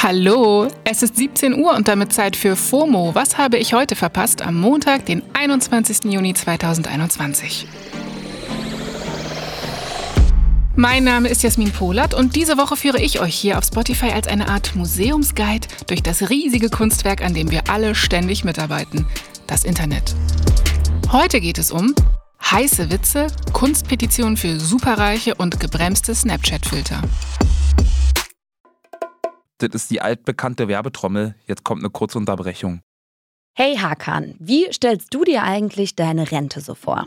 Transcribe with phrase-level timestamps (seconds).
[0.00, 3.14] Hallo, es ist 17 Uhr und damit Zeit für FOMO.
[3.14, 6.04] Was habe ich heute verpasst am Montag, den 21.
[6.04, 7.66] Juni 2021?
[10.76, 14.28] Mein Name ist Jasmin Polat und diese Woche führe ich euch hier auf Spotify als
[14.28, 19.04] eine Art Museumsguide durch das riesige Kunstwerk, an dem wir alle ständig mitarbeiten,
[19.48, 20.14] das Internet.
[21.10, 21.94] Heute geht es um
[22.40, 27.02] heiße Witze, Kunstpetitionen für Superreiche und gebremste Snapchat-Filter.
[29.58, 31.34] Das ist die altbekannte Werbetrommel.
[31.46, 32.80] Jetzt kommt eine kurze Unterbrechung.
[33.54, 37.06] Hey Hakan, wie stellst du dir eigentlich deine Rente so vor?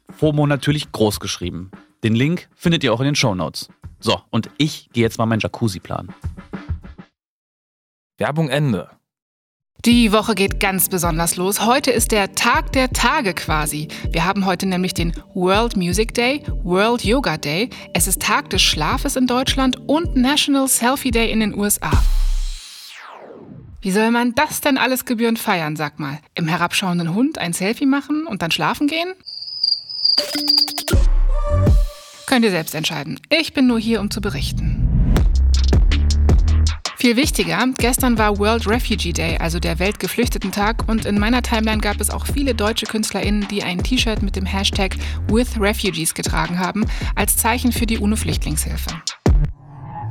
[0.11, 1.71] FOMO natürlich groß geschrieben.
[2.03, 3.69] Den Link findet ihr auch in den Show Notes.
[3.99, 6.13] So, und ich gehe jetzt mal meinen Jacuzzi planen.
[8.17, 8.89] Werbung Ende.
[9.85, 11.65] Die Woche geht ganz besonders los.
[11.65, 13.87] Heute ist der Tag der Tage quasi.
[14.11, 17.71] Wir haben heute nämlich den World Music Day, World Yoga Day.
[17.93, 21.91] Es ist Tag des Schlafes in Deutschland und National Selfie Day in den USA.
[23.81, 26.19] Wie soll man das denn alles gebührend feiern, sag mal?
[26.35, 29.13] Im herabschauenden Hund ein Selfie machen und dann schlafen gehen?
[32.25, 33.19] Könnt ihr selbst entscheiden.
[33.29, 34.87] Ich bin nur hier, um zu berichten.
[37.01, 41.99] Viel wichtiger, gestern war World Refugee Day, also der Weltgeflüchtetentag, und in meiner Timeline gab
[41.99, 44.95] es auch viele deutsche KünstlerInnen, die ein T-Shirt mit dem Hashtag
[45.27, 46.85] With Refugees getragen haben,
[47.15, 48.91] als Zeichen für die UNO-Flüchtlingshilfe.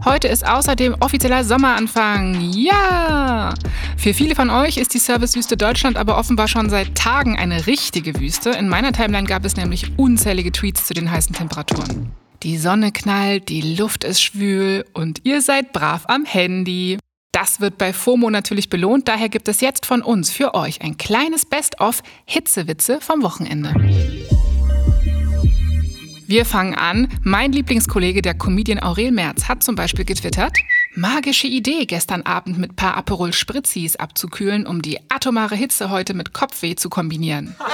[0.05, 2.53] Heute ist außerdem offizieller Sommeranfang.
[2.53, 3.53] Ja!
[3.99, 8.19] Für viele von euch ist die Servicewüste Deutschland aber offenbar schon seit Tagen eine richtige
[8.19, 8.51] Wüste.
[8.51, 12.13] In meiner Timeline gab es nämlich unzählige Tweets zu den heißen Temperaturen.
[12.43, 16.99] Die Sonne knallt, die Luft ist schwül und ihr seid brav am Handy.
[17.33, 20.97] Das wird bei FOMO natürlich belohnt, daher gibt es jetzt von uns für euch ein
[20.97, 23.75] kleines Best-of Hitzewitze vom Wochenende.
[26.31, 27.09] Wir fangen an.
[27.25, 30.57] Mein Lieblingskollege, der Comedian Aurel Merz, hat zum Beispiel getwittert,
[30.95, 36.33] magische Idee, gestern Abend mit paar Aperol Spritzis abzukühlen, um die atomare Hitze heute mit
[36.33, 37.57] Kopfweh zu kombinieren.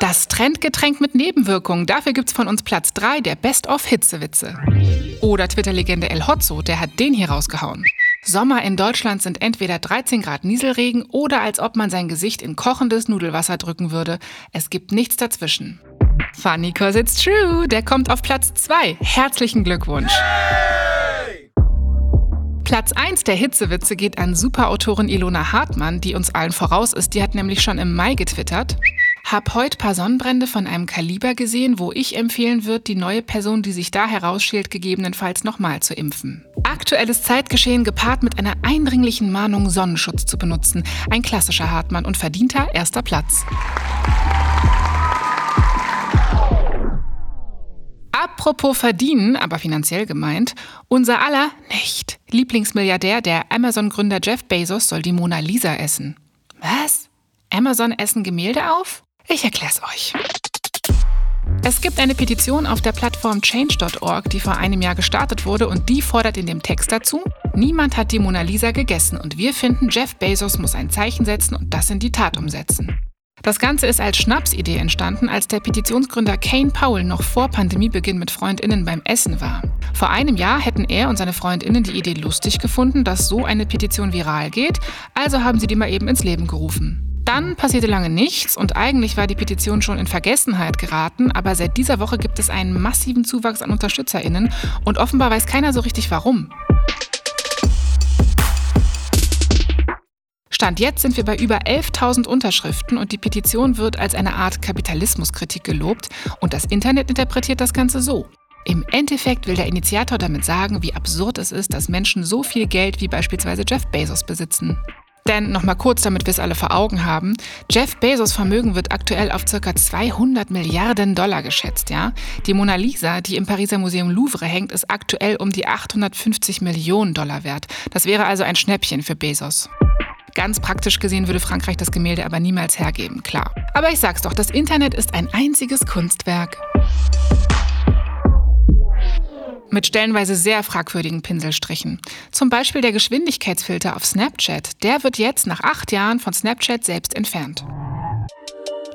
[0.00, 4.58] Das Trendgetränk mit Nebenwirkungen, dafür gibt's von uns Platz 3 der Best-of-Hitzewitze.
[5.20, 7.84] Oder Twitter-Legende El Hotzo, der hat den hier rausgehauen.
[8.24, 12.56] Sommer in Deutschland sind entweder 13 Grad Nieselregen oder als ob man sein Gesicht in
[12.56, 14.18] kochendes Nudelwasser drücken würde.
[14.52, 15.80] Es gibt nichts dazwischen.
[16.34, 17.68] Funny cause it's true.
[17.68, 18.96] Der kommt auf Platz 2.
[19.00, 20.12] Herzlichen Glückwunsch.
[22.64, 27.14] Platz 1 der Hitzewitze geht an Superautorin Ilona Hartmann, die uns allen voraus ist.
[27.14, 28.76] Die hat nämlich schon im Mai getwittert.
[29.24, 33.62] Hab heute paar Sonnenbrände von einem Kaliber gesehen, wo ich empfehlen würde, die neue Person,
[33.62, 36.44] die sich da herausschält, gegebenenfalls nochmal zu impfen.
[36.62, 40.82] Aktuelles Zeitgeschehen gepaart mit einer eindringlichen Mahnung, Sonnenschutz zu benutzen.
[41.10, 43.44] Ein klassischer Hartmann und verdienter erster Platz.
[48.42, 50.56] Apropos verdienen, aber finanziell gemeint,
[50.88, 56.16] unser aller nicht Lieblingsmilliardär, der Amazon-Gründer Jeff Bezos, soll die Mona Lisa essen.
[56.58, 57.08] Was?
[57.50, 59.04] Amazon essen Gemälde auf?
[59.28, 60.14] Ich erklär's euch.
[61.62, 65.88] Es gibt eine Petition auf der Plattform change.org, die vor einem Jahr gestartet wurde und
[65.88, 67.22] die fordert in dem Text dazu,
[67.54, 71.54] niemand hat die Mona Lisa gegessen und wir finden, Jeff Bezos muss ein Zeichen setzen
[71.54, 72.98] und das in die Tat umsetzen.
[73.42, 78.30] Das Ganze ist als Schnapsidee entstanden, als der Petitionsgründer Kane Powell noch vor Pandemiebeginn mit
[78.30, 79.62] FreundInnen beim Essen war.
[79.94, 83.66] Vor einem Jahr hätten er und seine FreundInnen die Idee lustig gefunden, dass so eine
[83.66, 84.78] Petition viral geht,
[85.14, 87.12] also haben sie die mal eben ins Leben gerufen.
[87.24, 91.76] Dann passierte lange nichts und eigentlich war die Petition schon in Vergessenheit geraten, aber seit
[91.76, 94.52] dieser Woche gibt es einen massiven Zuwachs an UnterstützerInnen
[94.84, 96.52] und offenbar weiß keiner so richtig warum.
[100.62, 104.62] Stand jetzt sind wir bei über 11.000 Unterschriften und die Petition wird als eine Art
[104.62, 108.28] Kapitalismuskritik gelobt und das Internet interpretiert das Ganze so.
[108.64, 112.68] Im Endeffekt will der Initiator damit sagen, wie absurd es ist, dass Menschen so viel
[112.68, 114.78] Geld wie beispielsweise Jeff Bezos besitzen.
[115.26, 117.34] Denn nochmal kurz, damit wir es alle vor Augen haben,
[117.68, 119.74] Jeff Bezos Vermögen wird aktuell auf ca.
[119.74, 122.12] 200 Milliarden Dollar geschätzt, ja?
[122.46, 127.14] Die Mona Lisa, die im Pariser Museum Louvre hängt, ist aktuell um die 850 Millionen
[127.14, 127.66] Dollar wert.
[127.90, 129.68] Das wäre also ein Schnäppchen für Bezos.
[130.34, 133.54] Ganz praktisch gesehen würde Frankreich das Gemälde aber niemals hergeben, klar.
[133.74, 136.56] Aber ich sag's doch, das Internet ist ein einziges Kunstwerk.
[139.70, 142.00] Mit stellenweise sehr fragwürdigen Pinselstrichen.
[142.30, 144.82] Zum Beispiel der Geschwindigkeitsfilter auf Snapchat.
[144.82, 147.64] Der wird jetzt nach acht Jahren von Snapchat selbst entfernt.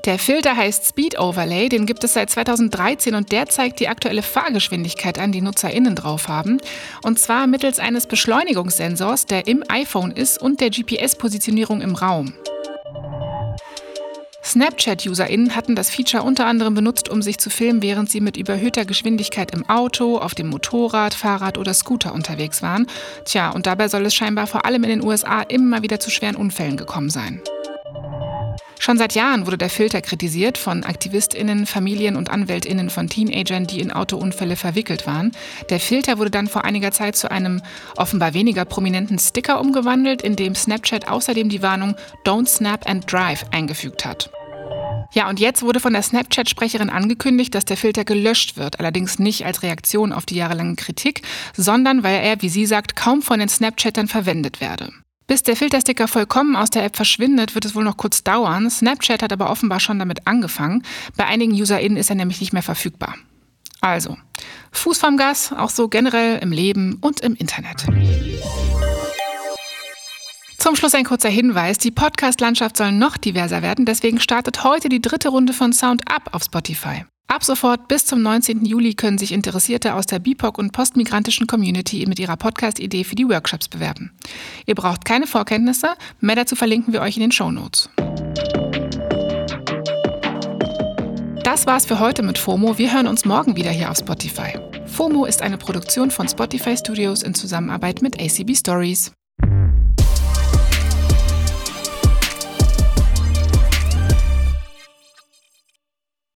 [0.08, 4.22] Der Filter heißt Speed Overlay, den gibt es seit 2013 und der zeigt die aktuelle
[4.22, 6.62] Fahrgeschwindigkeit an, die NutzerInnen drauf haben.
[7.04, 12.34] Und zwar mittels eines Beschleunigungssensors, der im iPhone ist und der GPS-Positionierung im Raum.
[14.46, 18.86] Snapchat-UserInnen hatten das Feature unter anderem benutzt, um sich zu filmen, während sie mit überhöhter
[18.86, 22.88] Geschwindigkeit im Auto, auf dem Motorrad, Fahrrad oder Scooter unterwegs waren.
[23.26, 26.38] Tja, und dabei soll es scheinbar vor allem in den USA immer wieder zu schweren
[26.38, 27.42] Unfällen gekommen sein.
[28.80, 33.80] Schon seit Jahren wurde der Filter kritisiert von AktivistInnen, Familien und AnwältInnen von Teenagern, die
[33.80, 35.32] in Autounfälle verwickelt waren.
[35.70, 37.62] Der Filter wurde dann vor einiger Zeit zu einem
[37.96, 41.96] offenbar weniger prominenten Sticker umgewandelt, in dem Snapchat außerdem die Warnung
[42.26, 44.30] Don't Snap and Drive eingefügt hat.
[45.14, 49.46] Ja, und jetzt wurde von der Snapchat-Sprecherin angekündigt, dass der Filter gelöscht wird, allerdings nicht
[49.46, 51.22] als Reaktion auf die jahrelange Kritik,
[51.56, 54.92] sondern weil er, wie sie sagt, kaum von den Snapchattern verwendet werde.
[55.28, 58.70] Bis der Filtersticker vollkommen aus der App verschwindet, wird es wohl noch kurz dauern.
[58.70, 60.84] Snapchat hat aber offenbar schon damit angefangen.
[61.18, 63.16] Bei einigen UserInnen ist er nämlich nicht mehr verfügbar.
[63.82, 64.18] Also,
[64.72, 67.86] Fuß vom Gas, auch so generell im Leben und im Internet.
[70.58, 71.78] Zum Schluss ein kurzer Hinweis.
[71.78, 76.34] Die Podcast-Landschaft soll noch diverser werden, deswegen startet heute die dritte Runde von Sound Up
[76.34, 77.06] auf Spotify.
[77.30, 78.64] Ab sofort bis zum 19.
[78.64, 83.28] Juli können sich Interessierte aus der BIPOC und postmigrantischen Community mit ihrer Podcast-Idee für die
[83.28, 84.12] Workshops bewerben.
[84.66, 85.90] Ihr braucht keine Vorkenntnisse,
[86.22, 87.90] mehr dazu verlinken wir euch in den Show Notes.
[91.44, 92.78] Das war's für heute mit FOMO.
[92.78, 94.58] Wir hören uns morgen wieder hier auf Spotify.
[94.86, 99.12] FOMO ist eine Produktion von Spotify Studios in Zusammenarbeit mit ACB Stories.